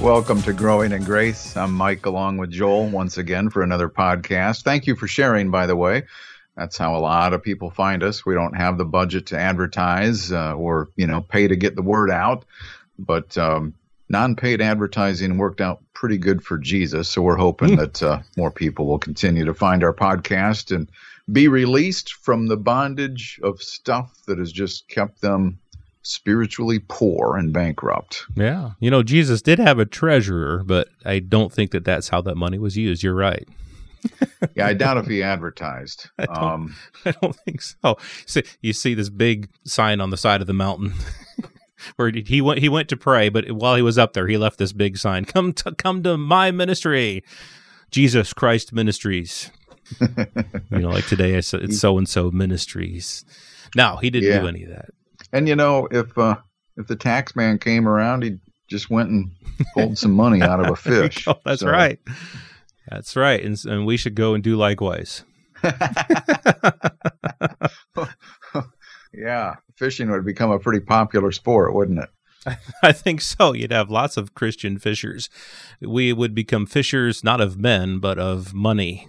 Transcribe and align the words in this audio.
Welcome 0.00 0.40
to 0.42 0.54
Growing 0.54 0.92
in 0.92 1.04
Grace. 1.04 1.58
I'm 1.58 1.74
Mike 1.74 2.06
along 2.06 2.38
with 2.38 2.50
Joel 2.50 2.88
once 2.88 3.18
again 3.18 3.50
for 3.50 3.62
another 3.62 3.90
podcast. 3.90 4.62
Thank 4.62 4.86
you 4.86 4.96
for 4.96 5.06
sharing, 5.06 5.50
by 5.50 5.66
the 5.66 5.76
way. 5.76 6.04
That's 6.56 6.78
how 6.78 6.96
a 6.96 6.98
lot 6.98 7.34
of 7.34 7.42
people 7.42 7.68
find 7.68 8.02
us. 8.02 8.24
We 8.24 8.32
don't 8.32 8.56
have 8.56 8.78
the 8.78 8.86
budget 8.86 9.26
to 9.26 9.38
advertise 9.38 10.32
uh, 10.32 10.54
or, 10.54 10.88
you 10.96 11.06
know, 11.06 11.20
pay 11.20 11.48
to 11.48 11.54
get 11.54 11.76
the 11.76 11.82
word 11.82 12.10
out, 12.10 12.46
but 12.98 13.36
um, 13.36 13.74
non-paid 14.08 14.62
advertising 14.62 15.36
worked 15.36 15.60
out 15.60 15.82
pretty 15.92 16.16
good 16.16 16.42
for 16.42 16.56
Jesus. 16.56 17.10
So 17.10 17.20
we're 17.20 17.36
hoping 17.36 17.76
that 17.76 18.02
uh, 18.02 18.20
more 18.38 18.50
people 18.50 18.86
will 18.86 18.98
continue 18.98 19.44
to 19.44 19.54
find 19.54 19.84
our 19.84 19.94
podcast 19.94 20.74
and 20.74 20.90
be 21.30 21.46
released 21.46 22.14
from 22.14 22.46
the 22.46 22.56
bondage 22.56 23.38
of 23.42 23.62
stuff 23.62 24.16
that 24.26 24.38
has 24.38 24.50
just 24.50 24.88
kept 24.88 25.20
them 25.20 25.58
spiritually 26.02 26.80
poor 26.88 27.36
and 27.36 27.52
bankrupt. 27.52 28.24
Yeah. 28.34 28.70
You 28.80 28.90
know, 28.90 29.02
Jesus 29.02 29.42
did 29.42 29.58
have 29.58 29.78
a 29.78 29.84
treasurer, 29.84 30.62
but 30.64 30.88
I 31.04 31.18
don't 31.18 31.52
think 31.52 31.72
that 31.72 31.84
that's 31.84 32.08
how 32.08 32.20
that 32.22 32.36
money 32.36 32.58
was 32.58 32.76
used. 32.76 33.02
You're 33.02 33.14
right. 33.14 33.46
yeah, 34.54 34.66
I 34.66 34.74
doubt 34.74 34.96
if 34.96 35.06
he 35.06 35.22
advertised. 35.22 36.08
I 36.18 36.26
don't, 36.26 36.38
um, 36.38 36.76
I 37.04 37.12
don't 37.12 37.36
think 37.44 37.60
so. 37.62 37.98
So 38.26 38.40
you 38.62 38.72
see 38.72 38.94
this 38.94 39.10
big 39.10 39.48
sign 39.64 40.00
on 40.00 40.10
the 40.10 40.16
side 40.16 40.40
of 40.40 40.46
the 40.46 40.54
mountain 40.54 40.94
where 41.96 42.10
he 42.10 42.40
went. 42.40 42.60
He 42.60 42.68
went 42.68 42.88
to 42.90 42.96
pray, 42.96 43.28
but 43.28 43.50
while 43.52 43.76
he 43.76 43.82
was 43.82 43.98
up 43.98 44.14
there, 44.14 44.26
he 44.26 44.38
left 44.38 44.58
this 44.58 44.72
big 44.72 44.96
sign: 44.96 45.26
"Come 45.26 45.52
to 45.54 45.74
come 45.74 46.02
to 46.04 46.16
my 46.16 46.50
ministry, 46.50 47.22
Jesus 47.90 48.32
Christ 48.32 48.72
Ministries." 48.72 49.50
you 50.00 50.78
know, 50.78 50.90
like 50.90 51.06
today, 51.06 51.34
it's 51.34 51.48
so 51.48 51.98
and 51.98 52.08
so 52.08 52.30
ministries. 52.30 53.24
No, 53.76 53.96
he 53.96 54.08
didn't 54.08 54.30
yeah. 54.30 54.40
do 54.40 54.48
any 54.48 54.62
of 54.64 54.70
that. 54.70 54.90
And 55.32 55.48
you 55.48 55.56
know, 55.56 55.88
if 55.90 56.16
uh, 56.18 56.36
if 56.76 56.86
the 56.86 56.96
tax 56.96 57.34
man 57.36 57.58
came 57.58 57.88
around, 57.88 58.22
he 58.22 58.38
just 58.68 58.90
went 58.90 59.10
and 59.10 59.30
pulled 59.74 59.98
some 59.98 60.12
money 60.12 60.42
out 60.42 60.60
of 60.60 60.70
a 60.70 60.76
fish. 61.10 61.26
That's 61.44 61.60
so. 61.60 61.70
right. 61.70 61.98
That's 62.88 63.14
right, 63.16 63.44
and, 63.44 63.56
and 63.66 63.86
we 63.86 63.96
should 63.96 64.14
go 64.14 64.34
and 64.34 64.42
do 64.42 64.56
likewise. 64.56 65.22
yeah, 69.12 69.54
fishing 69.76 70.10
would 70.10 70.24
become 70.24 70.50
a 70.50 70.58
pretty 70.58 70.80
popular 70.80 71.30
sport, 71.30 71.74
wouldn't 71.74 72.00
it? 72.00 72.08
I 72.82 72.92
think 72.92 73.20
so. 73.20 73.52
You'd 73.52 73.70
have 73.72 73.90
lots 73.90 74.16
of 74.16 74.34
Christian 74.34 74.78
fishers. 74.78 75.28
We 75.80 76.12
would 76.12 76.34
become 76.34 76.66
fishers 76.66 77.22
not 77.22 77.40
of 77.40 77.58
men, 77.58 77.98
but 77.98 78.18
of 78.18 78.54
money. 78.54 79.08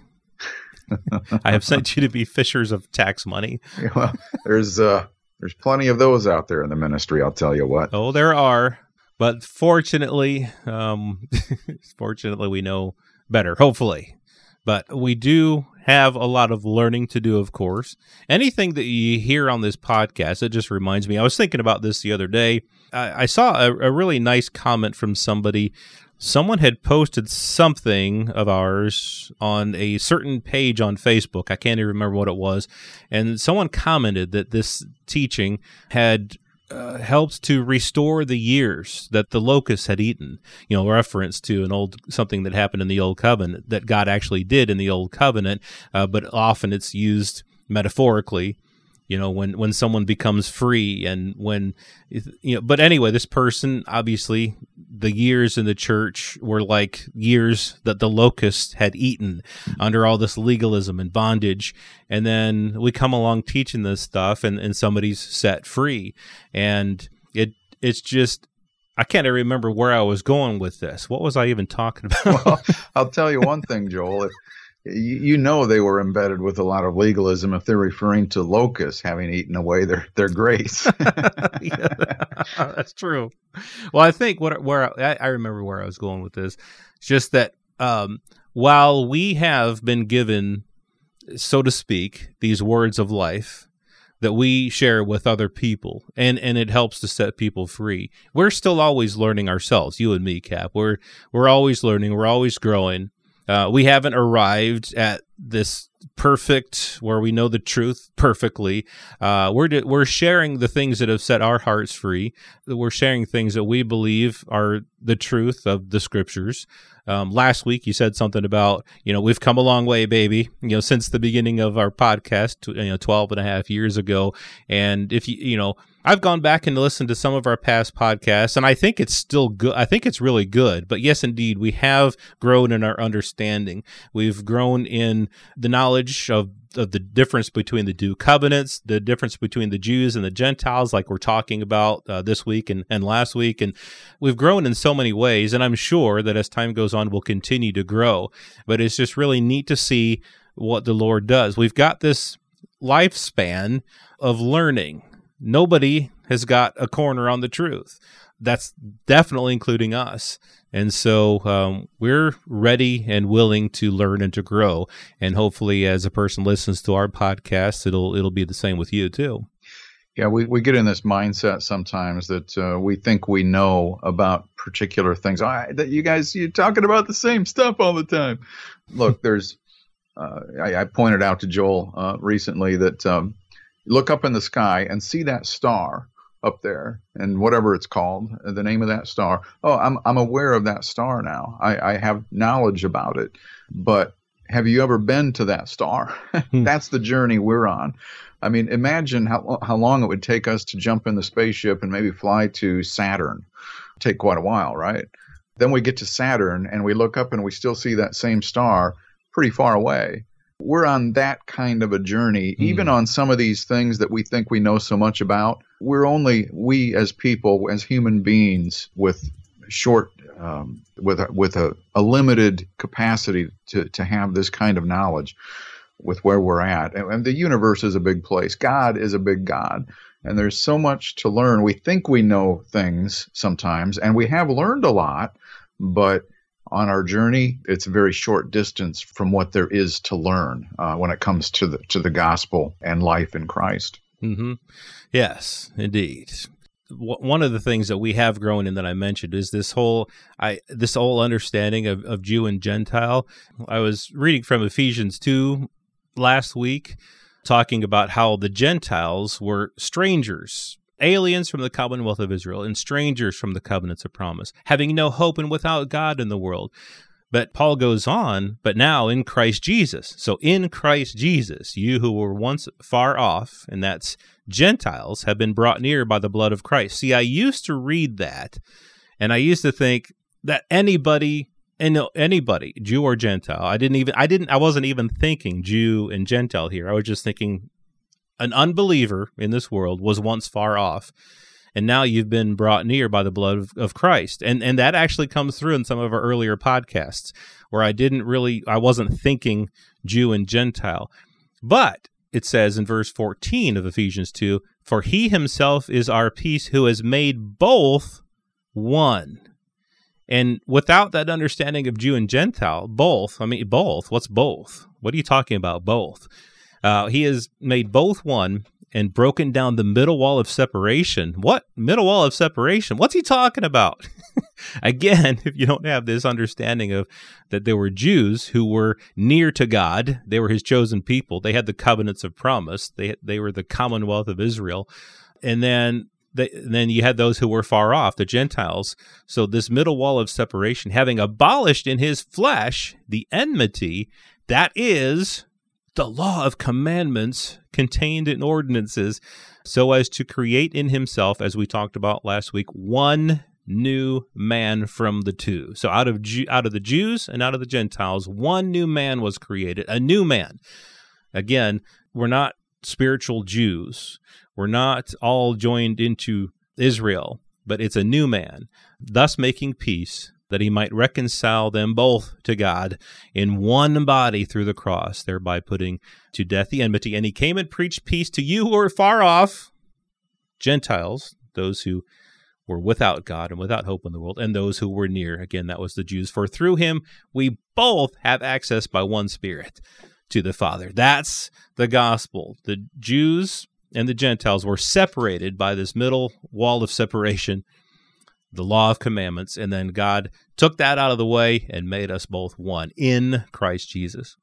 I 1.44 1.52
have 1.52 1.64
sent 1.64 1.96
you 1.96 2.02
to 2.02 2.08
be 2.08 2.24
fishers 2.24 2.70
of 2.70 2.92
tax 2.92 3.24
money. 3.24 3.60
well, 3.96 4.12
there's 4.44 4.78
uh, 4.78 5.06
there's 5.42 5.54
plenty 5.54 5.88
of 5.88 5.98
those 5.98 6.28
out 6.28 6.46
there 6.46 6.62
in 6.62 6.70
the 6.70 6.76
ministry. 6.76 7.20
I'll 7.20 7.32
tell 7.32 7.54
you 7.54 7.66
what. 7.66 7.90
Oh, 7.92 8.12
there 8.12 8.32
are, 8.32 8.78
but 9.18 9.42
fortunately, 9.42 10.48
um, 10.66 11.28
fortunately, 11.98 12.46
we 12.46 12.62
know 12.62 12.94
better. 13.28 13.56
Hopefully, 13.56 14.14
but 14.64 14.96
we 14.96 15.16
do 15.16 15.66
have 15.84 16.14
a 16.14 16.26
lot 16.26 16.52
of 16.52 16.64
learning 16.64 17.08
to 17.08 17.20
do. 17.20 17.38
Of 17.38 17.50
course, 17.50 17.96
anything 18.28 18.74
that 18.74 18.84
you 18.84 19.18
hear 19.18 19.50
on 19.50 19.62
this 19.62 19.74
podcast, 19.74 20.44
it 20.44 20.50
just 20.50 20.70
reminds 20.70 21.08
me. 21.08 21.18
I 21.18 21.24
was 21.24 21.36
thinking 21.36 21.60
about 21.60 21.82
this 21.82 22.02
the 22.02 22.12
other 22.12 22.28
day. 22.28 22.62
I, 22.92 23.22
I 23.24 23.26
saw 23.26 23.66
a, 23.66 23.72
a 23.72 23.90
really 23.90 24.20
nice 24.20 24.48
comment 24.48 24.94
from 24.94 25.16
somebody 25.16 25.72
someone 26.22 26.58
had 26.58 26.84
posted 26.84 27.28
something 27.28 28.30
of 28.30 28.48
ours 28.48 29.32
on 29.40 29.74
a 29.74 29.98
certain 29.98 30.40
page 30.40 30.80
on 30.80 30.96
Facebook. 30.96 31.50
I 31.50 31.56
can't 31.56 31.80
even 31.80 31.88
remember 31.88 32.14
what 32.14 32.28
it 32.28 32.36
was. 32.36 32.68
And 33.10 33.40
someone 33.40 33.68
commented 33.68 34.30
that 34.30 34.52
this 34.52 34.86
teaching 35.06 35.58
had 35.90 36.36
uh, 36.70 36.98
helped 36.98 37.42
to 37.42 37.64
restore 37.64 38.24
the 38.24 38.38
years 38.38 39.08
that 39.10 39.30
the 39.30 39.40
locusts 39.40 39.88
had 39.88 39.98
eaten. 39.98 40.38
You 40.68 40.76
know, 40.76 40.88
reference 40.88 41.40
to 41.42 41.64
an 41.64 41.72
old 41.72 41.96
something 42.08 42.44
that 42.44 42.54
happened 42.54 42.82
in 42.82 42.88
the 42.88 43.00
old 43.00 43.18
covenant 43.18 43.68
that 43.68 43.86
God 43.86 44.06
actually 44.06 44.44
did 44.44 44.70
in 44.70 44.76
the 44.76 44.88
old 44.88 45.10
covenant, 45.10 45.60
uh, 45.92 46.06
but 46.06 46.32
often 46.32 46.72
it's 46.72 46.94
used 46.94 47.42
metaphorically 47.68 48.56
you 49.12 49.18
know 49.18 49.30
when 49.30 49.58
when 49.58 49.74
someone 49.74 50.06
becomes 50.06 50.48
free 50.48 51.04
and 51.04 51.34
when 51.36 51.74
you 52.08 52.54
know 52.54 52.62
but 52.62 52.80
anyway 52.80 53.10
this 53.10 53.26
person 53.26 53.84
obviously 53.86 54.56
the 54.90 55.14
years 55.14 55.58
in 55.58 55.66
the 55.66 55.74
church 55.74 56.38
were 56.40 56.62
like 56.62 57.04
years 57.14 57.78
that 57.84 57.98
the 57.98 58.08
locust 58.08 58.72
had 58.74 58.96
eaten 58.96 59.42
under 59.78 60.06
all 60.06 60.16
this 60.16 60.38
legalism 60.38 60.98
and 60.98 61.12
bondage 61.12 61.74
and 62.08 62.24
then 62.24 62.74
we 62.80 62.90
come 62.90 63.12
along 63.12 63.42
teaching 63.42 63.82
this 63.82 64.00
stuff 64.00 64.42
and 64.44 64.58
and 64.58 64.74
somebody's 64.74 65.20
set 65.20 65.66
free 65.66 66.14
and 66.54 67.10
it 67.34 67.52
it's 67.82 68.00
just 68.00 68.48
I 68.96 69.04
can't 69.04 69.26
even 69.26 69.34
remember 69.34 69.70
where 69.70 69.92
I 69.92 70.02
was 70.02 70.20
going 70.20 70.58
with 70.58 70.80
this. 70.80 71.08
What 71.08 71.22
was 71.22 71.34
I 71.34 71.46
even 71.46 71.66
talking 71.66 72.10
about? 72.24 72.44
well, 72.44 72.62
I'll 72.94 73.08
tell 73.08 73.32
you 73.32 73.40
one 73.40 73.62
thing, 73.62 73.88
Joel. 73.88 74.24
If 74.24 74.32
you 74.84 75.38
know 75.38 75.64
they 75.64 75.80
were 75.80 76.00
embedded 76.00 76.40
with 76.40 76.58
a 76.58 76.64
lot 76.64 76.84
of 76.84 76.96
legalism 76.96 77.54
if 77.54 77.64
they're 77.64 77.76
referring 77.76 78.28
to 78.30 78.42
locusts 78.42 79.00
having 79.00 79.32
eaten 79.32 79.54
away 79.54 79.84
their 79.84 80.06
their 80.16 80.28
grace. 80.28 80.84
that's 82.56 82.92
true. 82.92 83.30
Well, 83.92 84.04
I 84.04 84.10
think 84.10 84.40
what 84.40 84.62
where 84.62 84.98
I, 85.00 85.16
I, 85.20 85.26
remember 85.28 85.62
where 85.62 85.80
I 85.80 85.86
was 85.86 85.98
going 85.98 86.22
with 86.22 86.32
this, 86.32 86.56
just 87.00 87.32
that 87.32 87.54
um, 87.78 88.20
while 88.54 89.06
we 89.08 89.34
have 89.34 89.84
been 89.84 90.06
given, 90.06 90.64
so 91.36 91.62
to 91.62 91.70
speak, 91.70 92.30
these 92.40 92.62
words 92.62 92.98
of 92.98 93.10
life 93.10 93.68
that 94.20 94.32
we 94.32 94.68
share 94.68 95.02
with 95.04 95.26
other 95.26 95.48
people 95.48 96.04
and 96.16 96.38
and 96.38 96.56
it 96.56 96.70
helps 96.70 97.00
to 97.00 97.08
set 97.08 97.36
people 97.36 97.66
free 97.66 98.08
we're 98.32 98.50
still 98.50 98.80
always 98.80 99.16
learning 99.16 99.48
ourselves 99.48 99.98
you 99.98 100.12
and 100.12 100.24
me 100.24 100.40
cap 100.40 100.70
we're 100.74 100.96
we're 101.32 101.48
always 101.48 101.82
learning 101.82 102.14
we're 102.14 102.24
always 102.24 102.56
growing 102.56 103.10
uh, 103.52 103.68
we 103.68 103.84
haven't 103.84 104.14
arrived 104.14 104.94
at 104.94 105.20
this 105.38 105.90
perfect 106.16 106.98
where 107.00 107.20
we 107.20 107.30
know 107.32 107.48
the 107.48 107.58
truth 107.58 108.10
perfectly. 108.16 108.86
Uh, 109.20 109.52
we're 109.54 109.68
we're 109.84 110.06
sharing 110.06 110.58
the 110.58 110.68
things 110.68 111.00
that 111.00 111.10
have 111.10 111.20
set 111.20 111.42
our 111.42 111.58
hearts 111.58 111.92
free. 111.92 112.32
We're 112.66 112.90
sharing 112.90 113.26
things 113.26 113.52
that 113.52 113.64
we 113.64 113.82
believe 113.82 114.42
are 114.48 114.80
the 115.02 115.16
truth 115.16 115.66
of 115.66 115.90
the 115.90 116.00
scriptures. 116.00 116.66
Um, 117.06 117.30
last 117.30 117.66
week 117.66 117.86
you 117.86 117.92
said 117.92 118.16
something 118.16 118.44
about 118.44 118.86
you 119.04 119.12
know 119.12 119.20
we've 119.20 119.40
come 119.40 119.58
a 119.58 119.62
long 119.62 119.84
way 119.84 120.06
baby 120.06 120.48
you 120.62 120.68
know 120.68 120.80
since 120.80 121.08
the 121.08 121.18
beginning 121.18 121.58
of 121.60 121.76
our 121.76 121.90
podcast 121.90 122.68
you 122.68 122.90
know 122.90 122.96
12 122.96 123.32
and 123.32 123.40
a 123.40 123.42
half 123.42 123.68
years 123.68 123.96
ago 123.96 124.32
and 124.68 125.12
if 125.12 125.26
you 125.26 125.36
you 125.36 125.56
know 125.56 125.74
I've 126.04 126.20
gone 126.20 126.40
back 126.40 126.66
and 126.66 126.76
listened 126.76 127.08
to 127.08 127.14
some 127.14 127.34
of 127.34 127.46
our 127.46 127.56
past 127.56 127.94
podcasts, 127.94 128.56
and 128.56 128.66
I 128.66 128.74
think 128.74 128.98
it's 128.98 129.14
still 129.14 129.48
good. 129.48 129.74
I 129.74 129.84
think 129.84 130.04
it's 130.04 130.20
really 130.20 130.44
good. 130.44 130.88
But 130.88 131.00
yes, 131.00 131.22
indeed, 131.22 131.58
we 131.58 131.70
have 131.72 132.16
grown 132.40 132.72
in 132.72 132.82
our 132.82 132.98
understanding. 133.00 133.84
We've 134.12 134.44
grown 134.44 134.84
in 134.84 135.28
the 135.56 135.68
knowledge 135.68 136.30
of 136.30 136.50
of 136.76 136.90
the 136.90 136.98
difference 136.98 137.50
between 137.50 137.84
the 137.84 137.92
two 137.92 138.16
covenants, 138.16 138.80
the 138.84 138.98
difference 138.98 139.36
between 139.36 139.68
the 139.68 139.78
Jews 139.78 140.16
and 140.16 140.24
the 140.24 140.30
Gentiles, 140.30 140.92
like 140.92 141.10
we're 141.10 141.18
talking 141.18 141.60
about 141.60 142.02
uh, 142.08 142.22
this 142.22 142.46
week 142.46 142.70
and, 142.70 142.86
and 142.88 143.04
last 143.04 143.34
week. 143.34 143.60
And 143.60 143.74
we've 144.20 144.38
grown 144.38 144.64
in 144.64 144.74
so 144.74 144.94
many 144.94 145.12
ways. 145.12 145.52
And 145.52 145.62
I'm 145.62 145.74
sure 145.74 146.22
that 146.22 146.34
as 146.34 146.48
time 146.48 146.72
goes 146.72 146.94
on, 146.94 147.10
we'll 147.10 147.20
continue 147.20 147.72
to 147.72 147.84
grow. 147.84 148.30
But 148.66 148.80
it's 148.80 148.96
just 148.96 149.18
really 149.18 149.40
neat 149.40 149.66
to 149.66 149.76
see 149.76 150.22
what 150.54 150.86
the 150.86 150.94
Lord 150.94 151.26
does. 151.26 151.58
We've 151.58 151.74
got 151.74 152.00
this 152.00 152.38
lifespan 152.82 153.82
of 154.18 154.40
learning 154.40 155.02
nobody 155.42 156.10
has 156.28 156.44
got 156.44 156.72
a 156.76 156.88
corner 156.88 157.28
on 157.28 157.40
the 157.40 157.48
truth. 157.48 157.98
That's 158.40 158.72
definitely 159.06 159.52
including 159.52 159.94
us. 159.94 160.38
And 160.72 160.92
so 160.92 161.44
um, 161.44 161.88
we're 161.98 162.34
ready 162.46 163.04
and 163.06 163.28
willing 163.28 163.68
to 163.70 163.90
learn 163.90 164.22
and 164.22 164.32
to 164.32 164.42
grow. 164.42 164.86
And 165.20 165.34
hopefully, 165.34 165.86
as 165.86 166.04
a 166.06 166.10
person 166.10 166.44
listens 166.44 166.80
to 166.82 166.94
our 166.94 167.08
podcast, 167.08 167.86
it'll 167.86 168.16
it'll 168.16 168.30
be 168.30 168.44
the 168.44 168.54
same 168.54 168.78
with 168.78 168.92
you 168.92 169.08
too. 169.10 169.46
Yeah, 170.16 170.26
we, 170.26 170.44
we 170.44 170.60
get 170.60 170.74
in 170.74 170.84
this 170.84 171.02
mindset 171.02 171.62
sometimes 171.62 172.26
that 172.26 172.58
uh, 172.58 172.78
we 172.78 172.96
think 172.96 173.28
we 173.28 173.42
know 173.42 173.98
about 174.02 174.46
particular 174.56 175.14
things. 175.14 175.40
I, 175.40 175.72
that 175.72 175.88
you 175.88 176.02
guys 176.02 176.34
you're 176.34 176.50
talking 176.50 176.84
about 176.84 177.06
the 177.06 177.14
same 177.14 177.46
stuff 177.46 177.76
all 177.78 177.94
the 177.94 178.04
time. 178.04 178.40
Look, 178.90 179.22
there's 179.22 179.56
uh, 180.16 180.40
I, 180.62 180.76
I, 180.76 180.84
pointed 180.84 181.22
out 181.22 181.40
to 181.40 181.46
Joel 181.46 181.94
uh, 181.96 182.16
recently 182.20 182.76
that 182.76 183.06
um, 183.06 183.34
look 183.86 184.10
up 184.10 184.24
in 184.24 184.32
the 184.32 184.40
sky 184.40 184.86
and 184.88 185.02
see 185.02 185.22
that 185.24 185.46
star 185.46 186.08
up 186.42 186.62
there 186.62 187.00
and 187.14 187.38
whatever 187.38 187.74
it's 187.74 187.86
called, 187.86 188.30
the 188.44 188.62
name 188.62 188.82
of 188.82 188.88
that 188.88 189.06
star. 189.06 189.42
Oh, 189.62 189.78
I'm, 189.78 189.98
I'm 190.04 190.16
aware 190.16 190.52
of 190.52 190.64
that 190.64 190.84
star 190.84 191.22
now. 191.22 191.56
I, 191.60 191.92
I 191.92 191.96
have 191.96 192.24
knowledge 192.30 192.84
about 192.84 193.16
it. 193.16 193.32
But 193.70 194.14
have 194.48 194.66
you 194.66 194.82
ever 194.82 194.98
been 194.98 195.32
to 195.34 195.44
that 195.46 195.68
star? 195.68 196.14
Hmm. 196.50 196.64
That's 196.64 196.88
the 196.88 196.98
journey 196.98 197.38
we're 197.38 197.66
on. 197.66 197.94
I 198.42 198.48
mean, 198.48 198.68
imagine 198.68 199.26
how, 199.26 199.58
how 199.62 199.76
long 199.76 200.02
it 200.02 200.06
would 200.06 200.22
take 200.22 200.48
us 200.48 200.64
to 200.66 200.76
jump 200.76 201.06
in 201.06 201.14
the 201.14 201.22
spaceship 201.22 201.82
and 201.82 201.92
maybe 201.92 202.10
fly 202.10 202.48
to 202.48 202.82
Saturn. 202.82 203.44
Take 204.00 204.18
quite 204.18 204.38
a 204.38 204.42
while, 204.42 204.74
right? 204.74 205.06
Then 205.58 205.70
we 205.70 205.80
get 205.80 205.98
to 205.98 206.06
Saturn 206.06 206.66
and 206.70 206.84
we 206.84 206.94
look 206.94 207.16
up 207.16 207.32
and 207.32 207.44
we 207.44 207.50
still 207.50 207.74
see 207.74 207.94
that 207.94 208.14
same 208.14 208.42
star 208.42 208.94
pretty 209.32 209.50
far 209.50 209.74
away. 209.74 210.24
We're 210.64 210.86
on 210.86 211.12
that 211.14 211.46
kind 211.46 211.82
of 211.82 211.92
a 211.92 211.98
journey, 211.98 212.54
Hmm. 212.56 212.62
even 212.62 212.88
on 212.88 213.06
some 213.06 213.30
of 213.30 213.38
these 213.38 213.64
things 213.64 213.98
that 213.98 214.10
we 214.10 214.22
think 214.22 214.50
we 214.50 214.60
know 214.60 214.78
so 214.78 214.96
much 214.96 215.20
about. 215.20 215.62
We're 215.80 216.06
only, 216.06 216.48
we 216.52 216.94
as 216.94 217.12
people, 217.12 217.68
as 217.70 217.82
human 217.82 218.22
beings 218.22 218.88
with 218.94 219.28
short, 219.68 220.10
um, 220.38 220.82
with, 221.00 221.20
a, 221.20 221.28
with 221.32 221.56
a, 221.56 221.76
a 221.94 222.02
limited 222.02 222.66
capacity 222.78 223.50
to, 223.66 223.88
to 223.90 224.04
have 224.04 224.34
this 224.34 224.50
kind 224.50 224.78
of 224.78 224.84
knowledge 224.84 225.34
with 226.00 226.24
where 226.24 226.40
we're 226.40 226.60
at. 226.60 226.94
And, 226.94 227.12
and 227.12 227.24
the 227.24 227.32
universe 227.32 227.82
is 227.84 227.94
a 227.94 228.00
big 228.00 228.22
place. 228.24 228.54
God 228.54 228.96
is 228.98 229.14
a 229.14 229.18
big 229.18 229.44
God. 229.44 229.88
And 230.24 230.38
there's 230.38 230.58
so 230.58 230.78
much 230.78 231.16
to 231.16 231.28
learn. 231.28 231.62
We 231.62 231.72
think 231.72 232.08
we 232.08 232.22
know 232.22 232.62
things 232.70 233.28
sometimes, 233.32 233.98
and 233.98 234.14
we 234.14 234.26
have 234.28 234.48
learned 234.50 234.84
a 234.84 234.90
lot, 234.90 235.36
but 235.80 236.28
on 236.72 236.88
our 236.88 237.02
journey, 237.02 237.58
it's 237.66 237.86
a 237.86 237.90
very 237.90 238.12
short 238.12 238.50
distance 238.50 239.00
from 239.00 239.30
what 239.30 239.52
there 239.52 239.68
is 239.68 240.00
to 240.00 240.16
learn 240.16 240.68
uh, 240.78 240.96
when 240.96 241.10
it 241.10 241.20
comes 241.20 241.50
to 241.52 241.66
the 241.66 241.78
to 241.88 242.00
the 242.00 242.10
gospel 242.10 242.74
and 242.80 243.02
life 243.02 243.34
in 243.36 243.46
Christ. 243.46 244.00
hmm 244.20 244.54
Yes, 245.12 245.70
indeed. 245.76 246.32
W- 246.90 247.16
One 247.20 247.42
of 247.42 247.52
the 247.52 247.60
things 247.60 247.88
that 247.88 247.98
we 247.98 248.14
have 248.14 248.40
grown 248.40 248.66
in 248.66 248.74
that 248.74 248.86
I 248.86 248.94
mentioned 248.94 249.34
is 249.34 249.50
this 249.50 249.72
whole 249.72 250.08
I 250.40 250.60
this 250.68 250.94
whole 250.94 251.20
understanding 251.20 251.86
of, 251.86 252.04
of 252.04 252.22
Jew 252.22 252.46
and 252.46 252.60
Gentile. 252.60 253.26
I 253.68 253.78
was 253.78 254.10
reading 254.14 254.42
from 254.42 254.62
Ephesians 254.62 255.18
two 255.18 255.68
last 256.16 256.56
week, 256.56 256.96
talking 257.44 257.84
about 257.84 258.10
how 258.10 258.36
the 258.36 258.48
Gentiles 258.48 259.40
were 259.40 259.72
strangers, 259.78 260.78
aliens 261.02 261.48
from 261.48 261.60
the 261.60 261.70
commonwealth 261.70 262.18
of 262.18 262.32
Israel, 262.32 262.62
and 262.62 262.76
strangers 262.76 263.36
from 263.36 263.52
the 263.52 263.60
covenants 263.60 264.04
of 264.04 264.12
promise, 264.12 264.52
having 264.66 264.94
no 264.94 265.10
hope 265.10 265.38
and 265.38 265.50
without 265.50 265.88
God 265.88 266.20
in 266.20 266.28
the 266.28 266.38
world. 266.38 266.72
But 267.30 267.54
Paul 267.54 267.76
goes 267.76 268.06
on, 268.06 268.58
but 268.62 268.76
now 268.76 269.08
in 269.08 269.24
Christ 269.24 269.62
Jesus. 269.62 270.14
So 270.18 270.38
in 270.42 270.68
Christ 270.68 271.16
Jesus, 271.16 271.76
you 271.78 272.00
who 272.00 272.12
were 272.12 272.34
once 272.34 272.68
far 272.82 273.18
off, 273.18 273.64
and 273.70 273.82
that's 273.82 274.18
Gentiles, 274.48 275.22
have 275.22 275.38
been 275.38 275.54
brought 275.54 275.80
near 275.80 276.04
by 276.04 276.18
the 276.18 276.28
blood 276.28 276.52
of 276.52 276.62
Christ. 276.62 276.98
See, 276.98 277.14
I 277.14 277.20
used 277.20 277.64
to 277.66 277.74
read 277.74 278.18
that, 278.18 278.58
and 279.18 279.32
I 279.32 279.38
used 279.38 279.62
to 279.62 279.72
think 279.72 280.12
that 280.44 280.64
anybody 280.70 281.48
and 281.78 281.98
anybody, 282.14 282.74
Jew 282.82 283.02
or 283.02 283.16
Gentile, 283.16 283.64
I 283.64 283.76
didn't 283.76 283.96
even 283.96 284.14
I 284.14 284.26
didn't 284.26 284.50
I 284.50 284.56
wasn't 284.56 284.86
even 284.86 285.08
thinking 285.08 285.62
Jew 285.62 286.10
and 286.12 286.26
Gentile 286.26 286.68
here. 286.68 286.88
I 286.88 286.92
was 286.92 287.04
just 287.04 287.24
thinking 287.24 287.70
an 288.42 288.52
unbeliever 288.52 289.28
in 289.38 289.50
this 289.50 289.70
world 289.70 290.00
was 290.00 290.20
once 290.20 290.48
far 290.48 290.76
off 290.76 291.12
and 291.74 291.86
now 291.86 292.02
you've 292.02 292.28
been 292.28 292.54
brought 292.54 292.86
near 292.86 293.08
by 293.08 293.22
the 293.22 293.30
blood 293.30 293.58
of, 293.58 293.70
of 293.76 293.94
Christ. 293.94 294.42
And 294.42 294.62
and 294.62 294.78
that 294.78 294.94
actually 294.94 295.26
comes 295.26 295.58
through 295.58 295.74
in 295.74 295.84
some 295.84 295.98
of 295.98 296.12
our 296.12 296.20
earlier 296.20 296.56
podcasts 296.56 297.32
where 297.70 297.82
I 297.82 297.92
didn't 297.92 298.24
really 298.24 298.62
I 298.66 298.78
wasn't 298.78 299.18
thinking 299.18 299.70
Jew 300.04 300.32
and 300.32 300.46
Gentile. 300.46 301.10
But 301.62 302.08
it 302.32 302.44
says 302.44 302.78
in 302.78 302.86
verse 302.86 303.10
14 303.10 303.76
of 303.76 303.86
Ephesians 303.86 304.32
2, 304.32 304.60
for 304.82 305.02
he 305.02 305.28
himself 305.28 305.88
is 305.88 306.08
our 306.08 306.30
peace 306.30 306.68
who 306.68 306.86
has 306.86 307.02
made 307.02 307.58
both 307.58 308.22
one. 308.72 309.40
And 310.28 310.60
without 310.66 311.12
that 311.12 311.28
understanding 311.28 311.86
of 311.86 311.98
Jew 311.98 312.14
and 312.14 312.28
Gentile, 312.28 312.88
both, 312.88 313.38
I 313.40 313.44
mean, 313.44 313.68
both, 313.68 314.10
what's 314.10 314.28
both? 314.28 314.86
What 315.00 315.12
are 315.12 315.16
you 315.16 315.22
talking 315.22 315.58
about, 315.58 315.84
both? 315.84 316.26
Uh, 316.82 317.06
he 317.06 317.22
has 317.22 317.48
made 317.60 317.92
both 317.92 318.24
one 318.24 318.64
and 318.94 319.14
broken 319.14 319.52
down 319.52 319.76
the 319.76 319.84
middle 319.84 320.18
wall 320.18 320.38
of 320.38 320.48
separation. 320.48 321.34
What 321.34 321.66
middle 321.76 322.06
wall 322.06 322.24
of 322.24 322.34
separation? 322.34 322.96
What's 322.96 323.14
he 323.14 323.22
talking 323.22 323.64
about? 323.64 324.06
Again, 324.82 325.40
if 325.44 325.56
you 325.56 325.66
don't 325.66 325.86
have 325.86 326.06
this 326.06 326.24
understanding 326.24 326.92
of 326.92 327.06
that 327.48 327.64
there 327.64 327.76
were 327.76 327.90
Jews 327.90 328.48
who 328.48 328.64
were 328.64 328.98
near 329.16 329.50
to 329.52 329.66
God, 329.66 330.20
they 330.26 330.40
were 330.40 330.50
his 330.50 330.62
chosen 330.62 331.02
people. 331.02 331.40
They 331.40 331.52
had 331.52 331.66
the 331.66 331.72
covenants 331.72 332.24
of 332.24 332.36
promise. 332.36 332.90
They 332.90 333.14
they 333.22 333.40
were 333.40 333.52
the 333.52 333.64
commonwealth 333.64 334.28
of 334.28 334.40
Israel. 334.40 334.88
And 335.42 335.62
then 335.62 336.08
the, 336.34 336.50
then 336.54 336.88
you 336.88 337.02
had 337.02 337.16
those 337.16 337.38
who 337.38 337.48
were 337.48 337.62
far 337.62 337.92
off, 337.92 338.16
the 338.16 338.24
Gentiles. 338.24 338.96
So 339.26 339.46
this 339.46 339.68
middle 339.68 339.96
wall 339.96 340.18
of 340.18 340.30
separation, 340.30 340.90
having 340.90 341.18
abolished 341.18 341.86
in 341.86 341.98
his 341.98 342.22
flesh 342.22 342.94
the 343.08 343.26
enmity, 343.30 344.08
that 344.46 344.72
is 344.74 345.44
the 345.94 346.08
law 346.08 346.46
of 346.46 346.58
commandments 346.58 347.58
contained 347.72 348.28
in 348.28 348.42
ordinances, 348.42 349.20
so 349.64 349.92
as 349.92 350.08
to 350.10 350.24
create 350.24 350.74
in 350.74 350.88
himself, 350.88 351.40
as 351.40 351.56
we 351.56 351.66
talked 351.66 351.96
about 351.96 352.24
last 352.24 352.52
week, 352.52 352.66
one 352.72 353.44
new 353.66 354.22
man 354.34 354.86
from 354.86 355.22
the 355.22 355.32
two. 355.32 355.72
So 355.74 355.88
out 355.88 356.08
of 356.08 356.22
Ju- 356.22 356.46
out 356.48 356.66
of 356.66 356.72
the 356.72 356.80
Jews 356.80 357.28
and 357.28 357.42
out 357.42 357.54
of 357.54 357.60
the 357.60 357.66
Gentiles, 357.66 358.28
one 358.28 358.70
new 358.70 358.86
man 358.86 359.20
was 359.20 359.38
created, 359.38 359.86
a 359.88 360.00
new 360.00 360.24
man. 360.24 360.58
Again, 361.32 361.80
we're 362.12 362.26
not 362.26 362.54
spiritual 362.82 363.44
Jews. 363.44 364.18
We're 364.56 364.66
not 364.66 365.14
all 365.22 365.54
joined 365.54 366.00
into 366.00 366.50
Israel, 366.76 367.40
but 367.66 367.80
it's 367.80 367.96
a 367.96 368.04
new 368.04 368.26
man, 368.26 368.68
thus 369.00 369.38
making 369.38 369.74
peace 369.74 370.32
that 370.52 370.60
he 370.60 370.70
might 370.70 370.92
reconcile 370.92 371.70
them 371.70 371.94
both 371.94 372.34
to 372.44 372.54
God 372.54 372.98
in 373.34 373.56
one 373.56 374.04
body 374.04 374.44
through 374.44 374.66
the 374.66 374.74
cross, 374.74 375.22
thereby 375.22 375.58
putting 375.58 375.98
to 376.32 376.44
death 376.44 376.70
the 376.70 376.82
enmity. 376.82 377.14
And 377.14 377.24
he 377.24 377.32
came 377.32 377.58
and 377.58 377.70
preached 377.70 378.04
peace 378.04 378.30
to 378.30 378.42
you 378.42 378.66
who 378.66 378.76
are 378.76 378.88
far 378.88 379.22
off, 379.22 379.72
Gentiles, 380.60 381.34
those 381.54 381.82
who 381.82 382.04
were 382.66 382.78
without 382.78 383.24
God 383.24 383.50
and 383.50 383.58
without 383.58 383.86
hope 383.86 384.06
in 384.06 384.12
the 384.12 384.20
world, 384.20 384.38
and 384.38 384.54
those 384.54 384.78
who 384.78 384.88
were 384.88 385.08
near. 385.08 385.40
Again, 385.40 385.66
that 385.66 385.80
was 385.80 385.94
the 385.94 386.04
Jews. 386.04 386.30
For 386.30 386.46
through 386.46 386.76
him 386.76 387.02
we 387.32 387.58
both 387.74 388.12
have 388.22 388.42
access 388.42 388.86
by 388.86 389.02
one 389.02 389.28
Spirit 389.28 389.80
to 390.30 390.42
the 390.42 390.52
Father. 390.52 390.90
That's 390.94 391.50
the 391.76 391.88
gospel. 391.88 392.56
The 392.64 392.86
Jews 392.98 393.66
and 393.94 394.08
the 394.08 394.14
Gentiles 394.14 394.64
were 394.64 394.76
separated 394.76 395.58
by 395.58 395.74
this 395.74 395.96
middle 395.96 396.32
wall 396.50 396.82
of 396.82 396.90
separation, 396.90 397.64
the 398.52 398.64
law 398.64 398.90
of 398.90 398.98
commandments, 398.98 399.56
and 399.56 399.72
then 399.72 399.88
God 399.88 400.30
took 400.56 400.76
that 400.78 400.98
out 400.98 401.10
of 401.10 401.18
the 401.18 401.26
way 401.26 401.66
and 401.70 401.88
made 401.88 402.10
us 402.10 402.26
both 402.26 402.58
one 402.58 402.90
in 402.96 403.44
Christ 403.52 403.88
Jesus. 403.88 404.36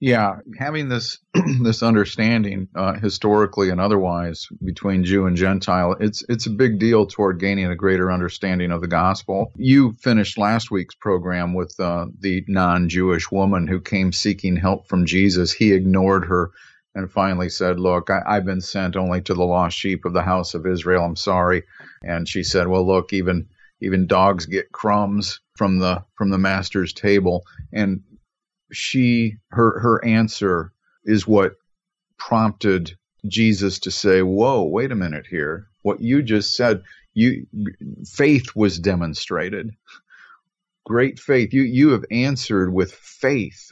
Yeah, 0.00 0.36
having 0.56 0.88
this 0.88 1.18
this 1.62 1.82
understanding 1.82 2.68
uh, 2.76 2.94
historically 2.94 3.70
and 3.70 3.80
otherwise 3.80 4.46
between 4.62 5.04
Jew 5.04 5.26
and 5.26 5.36
Gentile, 5.36 5.96
it's 5.98 6.24
it's 6.28 6.46
a 6.46 6.50
big 6.50 6.78
deal 6.78 7.06
toward 7.06 7.40
gaining 7.40 7.66
a 7.66 7.74
greater 7.74 8.12
understanding 8.12 8.70
of 8.70 8.80
the 8.80 8.86
gospel. 8.86 9.52
You 9.56 9.94
finished 10.00 10.38
last 10.38 10.70
week's 10.70 10.94
program 10.94 11.52
with 11.52 11.74
uh, 11.80 12.06
the 12.20 12.44
non-Jewish 12.46 13.32
woman 13.32 13.66
who 13.66 13.80
came 13.80 14.12
seeking 14.12 14.56
help 14.56 14.88
from 14.88 15.04
Jesus. 15.04 15.52
He 15.52 15.72
ignored 15.72 16.26
her 16.26 16.52
and 16.98 17.12
finally 17.12 17.48
said, 17.48 17.78
"Look, 17.78 18.10
I, 18.10 18.22
I've 18.26 18.44
been 18.44 18.60
sent 18.60 18.96
only 18.96 19.20
to 19.22 19.32
the 19.32 19.44
lost 19.44 19.78
sheep 19.78 20.04
of 20.04 20.14
the 20.14 20.22
house 20.22 20.54
of 20.54 20.66
Israel. 20.66 21.04
I'm 21.04 21.14
sorry." 21.14 21.62
And 22.02 22.28
she 22.28 22.42
said, 22.42 22.66
"Well, 22.66 22.84
look, 22.84 23.12
even 23.12 23.46
even 23.80 24.08
dogs 24.08 24.46
get 24.46 24.72
crumbs 24.72 25.40
from 25.56 25.78
the 25.78 26.04
from 26.16 26.30
the 26.30 26.38
master's 26.38 26.92
table." 26.92 27.44
And 27.72 28.02
she 28.72 29.36
her 29.52 29.78
her 29.78 30.04
answer 30.04 30.72
is 31.04 31.26
what 31.26 31.54
prompted 32.18 32.98
Jesus 33.28 33.78
to 33.80 33.92
say, 33.92 34.22
"Whoa, 34.22 34.64
wait 34.64 34.90
a 34.90 34.96
minute 34.96 35.26
here. 35.30 35.68
What 35.82 36.00
you 36.00 36.20
just 36.20 36.56
said, 36.56 36.82
you 37.14 37.46
faith 38.04 38.56
was 38.56 38.80
demonstrated. 38.80 39.70
Great 40.84 41.20
faith. 41.20 41.54
You 41.54 41.62
you 41.62 41.90
have 41.90 42.04
answered 42.10 42.72
with 42.72 42.92
faith." 42.92 43.70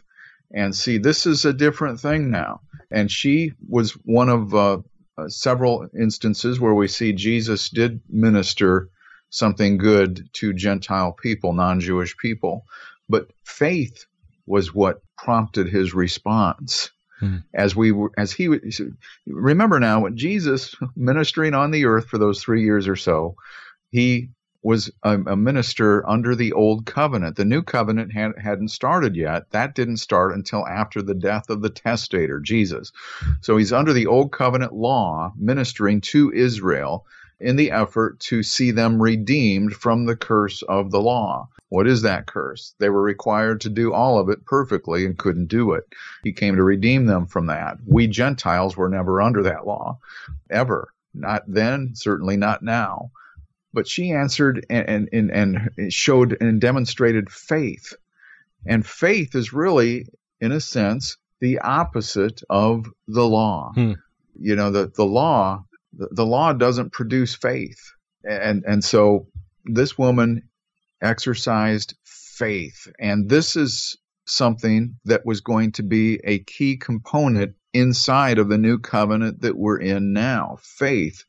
And 0.54 0.74
see, 0.74 0.98
this 0.98 1.26
is 1.26 1.44
a 1.44 1.52
different 1.52 2.00
thing 2.00 2.30
now. 2.30 2.60
And 2.90 3.10
she 3.10 3.52
was 3.68 3.92
one 4.04 4.28
of 4.28 4.54
uh, 4.54 4.78
uh, 5.18 5.28
several 5.28 5.88
instances 5.98 6.60
where 6.60 6.74
we 6.74 6.88
see 6.88 7.12
Jesus 7.12 7.68
did 7.68 8.00
minister 8.08 8.90
something 9.30 9.76
good 9.76 10.28
to 10.34 10.52
Gentile 10.52 11.12
people, 11.12 11.52
non-Jewish 11.52 12.16
people, 12.18 12.64
but 13.08 13.28
faith 13.44 14.04
was 14.46 14.74
what 14.74 15.00
prompted 15.18 15.68
his 15.68 15.94
response. 15.94 16.90
Hmm. 17.18 17.38
As 17.54 17.74
we 17.74 17.92
were, 17.92 18.12
as 18.18 18.30
he 18.30 18.48
remember 19.26 19.80
now, 19.80 20.00
when 20.00 20.16
Jesus 20.18 20.74
ministering 20.94 21.54
on 21.54 21.70
the 21.70 21.86
earth 21.86 22.08
for 22.08 22.18
those 22.18 22.42
three 22.42 22.62
years 22.62 22.86
or 22.86 22.96
so, 22.96 23.36
he 23.90 24.28
was 24.66 24.90
a, 25.04 25.14
a 25.34 25.36
minister 25.36 26.06
under 26.08 26.34
the 26.34 26.52
old 26.52 26.86
covenant. 26.86 27.36
The 27.36 27.44
new 27.44 27.62
covenant 27.62 28.12
had, 28.12 28.32
hadn't 28.36 28.70
started 28.70 29.14
yet. 29.14 29.50
That 29.52 29.76
didn't 29.76 29.98
start 29.98 30.34
until 30.34 30.66
after 30.66 31.02
the 31.02 31.14
death 31.14 31.50
of 31.50 31.62
the 31.62 31.70
testator, 31.70 32.40
Jesus. 32.40 32.90
So 33.40 33.56
he's 33.56 33.72
under 33.72 33.92
the 33.92 34.06
old 34.06 34.32
covenant 34.32 34.72
law, 34.72 35.32
ministering 35.36 36.00
to 36.12 36.32
Israel. 36.32 37.06
in 37.40 37.56
the 37.56 37.70
effort 37.70 38.18
to 38.20 38.42
see 38.42 38.70
them 38.70 39.00
redeemed 39.00 39.74
from 39.74 40.06
the 40.06 40.16
curse 40.16 40.62
of 40.62 40.90
the 40.90 41.00
law. 41.00 41.48
What 41.68 41.86
is 41.86 42.02
that 42.02 42.26
curse? 42.26 42.74
They 42.78 42.88
were 42.88 43.02
required 43.02 43.60
to 43.62 43.70
do 43.70 43.92
all 43.92 44.18
of 44.18 44.28
it 44.28 44.44
perfectly 44.46 45.04
and 45.04 45.18
couldn't 45.18 45.46
do 45.46 45.72
it. 45.72 45.84
He 46.22 46.32
came 46.32 46.56
to 46.56 46.62
redeem 46.62 47.06
them 47.06 47.26
from 47.26 47.46
that. 47.46 47.78
We 47.86 48.06
Gentiles 48.06 48.76
were 48.76 48.88
never 48.88 49.20
under 49.20 49.42
that 49.42 49.66
law, 49.66 49.98
ever. 50.50 50.92
Not 51.12 51.42
then, 51.46 51.92
certainly 51.94 52.36
not 52.36 52.62
now. 52.62 53.10
But 53.76 53.86
she 53.86 54.12
answered 54.12 54.64
and, 54.70 55.06
and, 55.12 55.30
and 55.30 55.92
showed 55.92 56.34
and 56.40 56.58
demonstrated 56.58 57.30
faith. 57.30 57.92
And 58.64 58.86
faith 58.86 59.34
is 59.34 59.52
really, 59.52 60.06
in 60.40 60.50
a 60.50 60.62
sense, 60.62 61.18
the 61.40 61.58
opposite 61.58 62.40
of 62.48 62.86
the 63.06 63.28
law. 63.28 63.72
Hmm. 63.74 63.92
You 64.40 64.56
know, 64.56 64.70
the, 64.70 64.90
the 64.96 65.04
law, 65.04 65.62
the, 65.92 66.08
the 66.10 66.24
law 66.24 66.54
doesn't 66.54 66.92
produce 66.92 67.34
faith. 67.34 67.92
And, 68.24 68.64
and 68.66 68.82
so 68.82 69.26
this 69.66 69.98
woman 69.98 70.48
exercised 71.02 71.96
faith. 72.02 72.88
And 72.98 73.28
this 73.28 73.56
is 73.56 73.98
something 74.24 74.96
that 75.04 75.26
was 75.26 75.42
going 75.42 75.72
to 75.72 75.82
be 75.82 76.18
a 76.24 76.38
key 76.38 76.78
component 76.78 77.54
inside 77.74 78.38
of 78.38 78.48
the 78.48 78.56
new 78.56 78.78
covenant 78.78 79.42
that 79.42 79.58
we're 79.58 79.80
in 79.80 80.14
now 80.14 80.56
faith. 80.62 81.24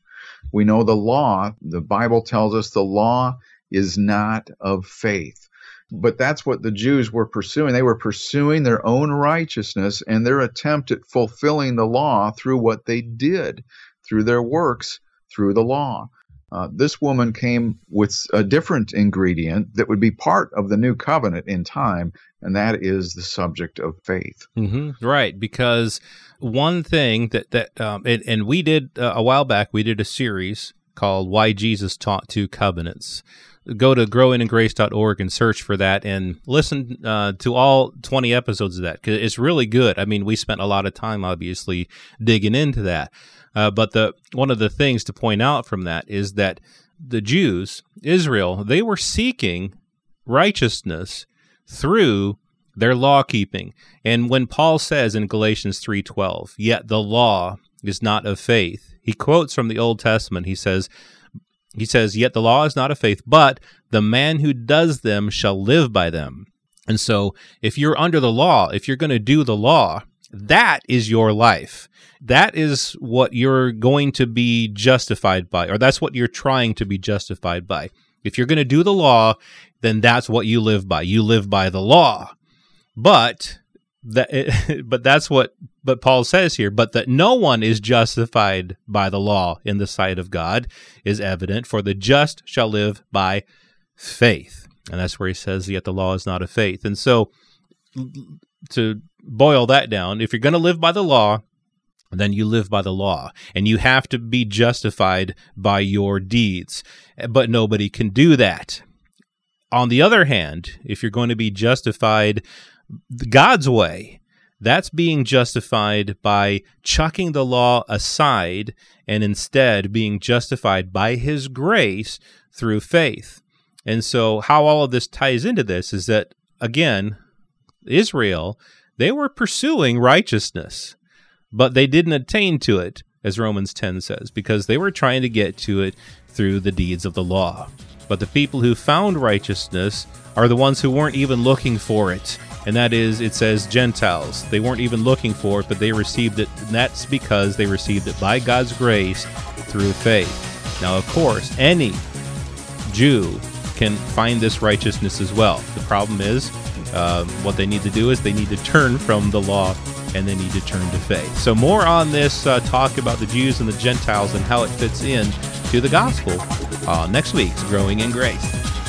We 0.52 0.64
know 0.64 0.82
the 0.82 0.96
law, 0.96 1.54
the 1.60 1.80
Bible 1.80 2.22
tells 2.22 2.54
us 2.54 2.70
the 2.70 2.82
law 2.82 3.38
is 3.70 3.98
not 3.98 4.50
of 4.60 4.86
faith. 4.86 5.48
But 5.90 6.18
that's 6.18 6.44
what 6.44 6.62
the 6.62 6.70
Jews 6.70 7.10
were 7.12 7.26
pursuing. 7.26 7.72
They 7.72 7.82
were 7.82 7.96
pursuing 7.96 8.62
their 8.62 8.84
own 8.84 9.10
righteousness 9.10 10.02
and 10.06 10.26
their 10.26 10.40
attempt 10.40 10.90
at 10.90 11.06
fulfilling 11.06 11.76
the 11.76 11.86
law 11.86 12.30
through 12.30 12.58
what 12.58 12.84
they 12.84 13.00
did, 13.00 13.64
through 14.06 14.24
their 14.24 14.42
works, 14.42 15.00
through 15.34 15.54
the 15.54 15.64
law. 15.64 16.10
Uh, 16.50 16.68
this 16.72 17.00
woman 17.00 17.32
came 17.32 17.78
with 17.90 18.26
a 18.32 18.42
different 18.42 18.92
ingredient 18.92 19.74
that 19.74 19.88
would 19.88 20.00
be 20.00 20.10
part 20.10 20.50
of 20.54 20.68
the 20.68 20.76
new 20.76 20.94
covenant 20.94 21.46
in 21.46 21.62
time, 21.62 22.12
and 22.40 22.56
that 22.56 22.82
is 22.82 23.12
the 23.12 23.22
subject 23.22 23.78
of 23.78 23.94
faith. 24.02 24.46
Mm-hmm. 24.56 25.04
Right, 25.04 25.38
because 25.38 26.00
one 26.38 26.82
thing 26.82 27.28
that 27.28 27.50
that 27.50 27.78
um, 27.80 28.02
and, 28.06 28.46
we 28.46 28.62
did 28.62 28.90
uh, 28.98 29.12
a 29.14 29.22
while 29.22 29.44
back, 29.44 29.68
we 29.72 29.82
did 29.82 30.00
a 30.00 30.04
series 30.04 30.72
called 30.98 31.30
"Why 31.30 31.52
Jesus 31.52 31.96
Taught 31.96 32.28
Two 32.28 32.48
Covenants." 32.48 33.22
Go 33.76 33.94
to 33.94 34.06
growingingrace.org 34.06 35.20
and 35.20 35.32
search 35.32 35.62
for 35.62 35.76
that, 35.76 36.04
and 36.04 36.40
listen 36.46 36.98
uh, 37.04 37.34
to 37.38 37.54
all 37.54 37.92
twenty 38.02 38.34
episodes 38.34 38.78
of 38.78 38.82
that 38.82 38.96
because 38.96 39.18
it's 39.18 39.38
really 39.38 39.66
good. 39.66 39.98
I 39.98 40.04
mean, 40.04 40.24
we 40.24 40.36
spent 40.36 40.60
a 40.60 40.66
lot 40.66 40.86
of 40.86 40.94
time, 40.94 41.24
obviously, 41.24 41.88
digging 42.22 42.54
into 42.54 42.82
that. 42.82 43.12
Uh, 43.54 43.70
but 43.70 43.92
the 43.92 44.14
one 44.32 44.50
of 44.50 44.58
the 44.58 44.70
things 44.70 45.04
to 45.04 45.12
point 45.12 45.40
out 45.40 45.66
from 45.66 45.82
that 45.82 46.04
is 46.08 46.34
that 46.34 46.60
the 46.98 47.20
Jews, 47.20 47.82
Israel, 48.02 48.64
they 48.64 48.82
were 48.82 48.96
seeking 48.96 49.74
righteousness 50.26 51.26
through 51.66 52.38
their 52.74 52.94
law 52.94 53.22
keeping. 53.22 53.74
And 54.04 54.30
when 54.30 54.46
Paul 54.46 54.78
says 54.78 55.14
in 55.14 55.26
Galatians 55.26 55.80
3:12, 55.80 56.54
"Yet 56.56 56.88
the 56.88 57.00
law 57.00 57.58
is 57.82 58.02
not 58.02 58.26
of 58.26 58.40
faith." 58.40 58.94
He 59.02 59.12
quotes 59.12 59.54
from 59.54 59.68
the 59.68 59.78
Old 59.78 59.98
Testament. 59.98 60.46
He 60.46 60.54
says 60.54 60.88
he 61.74 61.84
says, 61.84 62.16
"Yet 62.16 62.32
the 62.32 62.42
law 62.42 62.64
is 62.64 62.74
not 62.74 62.90
of 62.90 62.98
faith, 62.98 63.22
but 63.26 63.60
the 63.90 64.02
man 64.02 64.40
who 64.40 64.52
does 64.52 65.00
them 65.00 65.30
shall 65.30 65.62
live 65.62 65.92
by 65.92 66.10
them." 66.10 66.46
And 66.86 66.98
so, 66.98 67.34
if 67.60 67.76
you're 67.76 67.98
under 67.98 68.18
the 68.18 68.32
law, 68.32 68.68
if 68.70 68.88
you're 68.88 68.96
going 68.96 69.10
to 69.10 69.18
do 69.18 69.44
the 69.44 69.56
law, 69.56 70.02
that 70.32 70.80
is 70.88 71.10
your 71.10 71.32
life. 71.32 71.88
That 72.20 72.56
is 72.56 72.92
what 72.92 73.34
you're 73.34 73.72
going 73.72 74.12
to 74.12 74.26
be 74.26 74.68
justified 74.68 75.50
by, 75.50 75.68
or 75.68 75.78
that's 75.78 76.00
what 76.00 76.14
you're 76.14 76.26
trying 76.26 76.74
to 76.74 76.86
be 76.86 76.98
justified 76.98 77.68
by. 77.68 77.90
If 78.24 78.36
you're 78.36 78.46
going 78.46 78.56
to 78.56 78.64
do 78.64 78.82
the 78.82 78.92
law, 78.92 79.34
then 79.82 80.00
that's 80.00 80.28
what 80.28 80.46
you 80.46 80.60
live 80.60 80.88
by. 80.88 81.02
You 81.02 81.22
live 81.22 81.48
by 81.48 81.70
the 81.70 81.80
law. 81.80 82.32
But 82.96 83.58
that 84.02 84.28
it, 84.32 84.88
but 84.88 85.02
that's 85.02 85.28
what 85.28 85.54
but 85.84 86.00
Paul 86.00 86.24
says 86.24 86.56
here, 86.56 86.70
but 86.70 86.92
that 86.92 87.08
no 87.08 87.34
one 87.34 87.62
is 87.62 87.80
justified 87.80 88.76
by 88.86 89.08
the 89.08 89.20
law 89.20 89.58
in 89.64 89.78
the 89.78 89.86
sight 89.86 90.18
of 90.18 90.30
God 90.30 90.68
is 91.04 91.20
evident, 91.20 91.66
for 91.66 91.82
the 91.82 91.94
just 91.94 92.42
shall 92.44 92.68
live 92.68 93.02
by 93.10 93.44
faith. 93.96 94.68
And 94.90 95.00
that's 95.00 95.18
where 95.18 95.28
he 95.28 95.34
says, 95.34 95.68
yet 95.68 95.84
the 95.84 95.92
law 95.92 96.14
is 96.14 96.26
not 96.26 96.42
of 96.42 96.50
faith. 96.50 96.84
And 96.84 96.96
so 96.96 97.30
to 98.70 99.00
boil 99.22 99.66
that 99.66 99.90
down, 99.90 100.20
if 100.20 100.32
you're 100.32 100.40
going 100.40 100.52
to 100.52 100.58
live 100.58 100.80
by 100.80 100.92
the 100.92 101.04
law, 101.04 101.42
then 102.10 102.32
you 102.32 102.46
live 102.46 102.70
by 102.70 102.80
the 102.80 102.92
law 102.92 103.30
and 103.54 103.68
you 103.68 103.76
have 103.78 104.08
to 104.08 104.18
be 104.18 104.44
justified 104.44 105.34
by 105.56 105.80
your 105.80 106.20
deeds. 106.20 106.82
But 107.28 107.50
nobody 107.50 107.90
can 107.90 108.10
do 108.10 108.36
that. 108.36 108.82
On 109.70 109.90
the 109.90 110.00
other 110.00 110.24
hand, 110.24 110.78
if 110.84 111.02
you're 111.02 111.10
going 111.10 111.28
to 111.28 111.36
be 111.36 111.50
justified 111.50 112.42
God's 113.28 113.68
way, 113.68 114.20
that's 114.60 114.90
being 114.90 115.24
justified 115.24 116.20
by 116.22 116.62
chucking 116.82 117.32
the 117.32 117.44
law 117.44 117.84
aside 117.88 118.74
and 119.06 119.22
instead 119.22 119.92
being 119.92 120.18
justified 120.18 120.92
by 120.92 121.14
His 121.14 121.48
grace 121.48 122.18
through 122.52 122.80
faith. 122.80 123.40
And 123.86 124.04
so, 124.04 124.40
how 124.40 124.66
all 124.66 124.84
of 124.84 124.90
this 124.90 125.06
ties 125.06 125.44
into 125.44 125.62
this 125.62 125.92
is 125.92 126.06
that, 126.06 126.34
again, 126.60 127.16
Israel, 127.86 128.58
they 128.96 129.12
were 129.12 129.28
pursuing 129.28 129.98
righteousness, 129.98 130.96
but 131.52 131.74
they 131.74 131.86
didn't 131.86 132.12
attain 132.12 132.58
to 132.60 132.80
it, 132.80 133.02
as 133.22 133.38
Romans 133.38 133.72
10 133.72 134.00
says, 134.00 134.30
because 134.30 134.66
they 134.66 134.76
were 134.76 134.90
trying 134.90 135.22
to 135.22 135.28
get 135.28 135.56
to 135.58 135.82
it 135.82 135.94
through 136.26 136.60
the 136.60 136.72
deeds 136.72 137.04
of 137.04 137.14
the 137.14 137.24
law. 137.24 137.68
But 138.08 138.20
the 138.20 138.26
people 138.26 138.60
who 138.60 138.74
found 138.74 139.18
righteousness 139.18 140.06
are 140.38 140.46
the 140.46 140.54
ones 140.54 140.80
who 140.80 140.88
weren't 140.88 141.16
even 141.16 141.42
looking 141.42 141.76
for 141.76 142.12
it. 142.12 142.38
And 142.64 142.76
that 142.76 142.92
is, 142.92 143.20
it 143.20 143.34
says 143.34 143.66
Gentiles. 143.66 144.48
They 144.50 144.60
weren't 144.60 144.80
even 144.80 145.02
looking 145.02 145.34
for 145.34 145.58
it, 145.58 145.66
but 145.68 145.80
they 145.80 145.90
received 145.90 146.38
it. 146.38 146.48
And 146.58 146.68
that's 146.68 147.04
because 147.04 147.56
they 147.56 147.66
received 147.66 148.06
it 148.06 148.18
by 148.20 148.38
God's 148.38 148.72
grace 148.72 149.26
through 149.66 149.92
faith. 149.94 150.80
Now, 150.80 150.96
of 150.96 151.04
course, 151.08 151.52
any 151.58 151.92
Jew 152.92 153.40
can 153.74 153.96
find 154.14 154.40
this 154.40 154.62
righteousness 154.62 155.20
as 155.20 155.32
well. 155.32 155.58
The 155.74 155.80
problem 155.80 156.20
is, 156.20 156.52
uh, 156.94 157.24
what 157.42 157.56
they 157.56 157.66
need 157.66 157.82
to 157.82 157.90
do 157.90 158.10
is 158.10 158.20
they 158.20 158.32
need 158.32 158.48
to 158.50 158.62
turn 158.62 158.96
from 158.96 159.32
the 159.32 159.40
law 159.40 159.74
and 160.14 160.26
they 160.26 160.36
need 160.36 160.52
to 160.52 160.64
turn 160.64 160.88
to 160.92 160.98
faith. 160.98 161.36
So, 161.36 161.52
more 161.52 161.84
on 161.84 162.12
this 162.12 162.46
uh, 162.46 162.60
talk 162.60 162.96
about 162.98 163.18
the 163.18 163.26
Jews 163.26 163.58
and 163.58 163.68
the 163.68 163.76
Gentiles 163.78 164.36
and 164.36 164.44
how 164.44 164.62
it 164.62 164.68
fits 164.68 165.02
in 165.02 165.26
to 165.70 165.80
the 165.80 165.88
gospel 165.88 166.36
uh, 166.88 167.08
next 167.08 167.34
week's 167.34 167.62
Growing 167.64 167.98
in 167.98 168.12
Grace. 168.12 168.77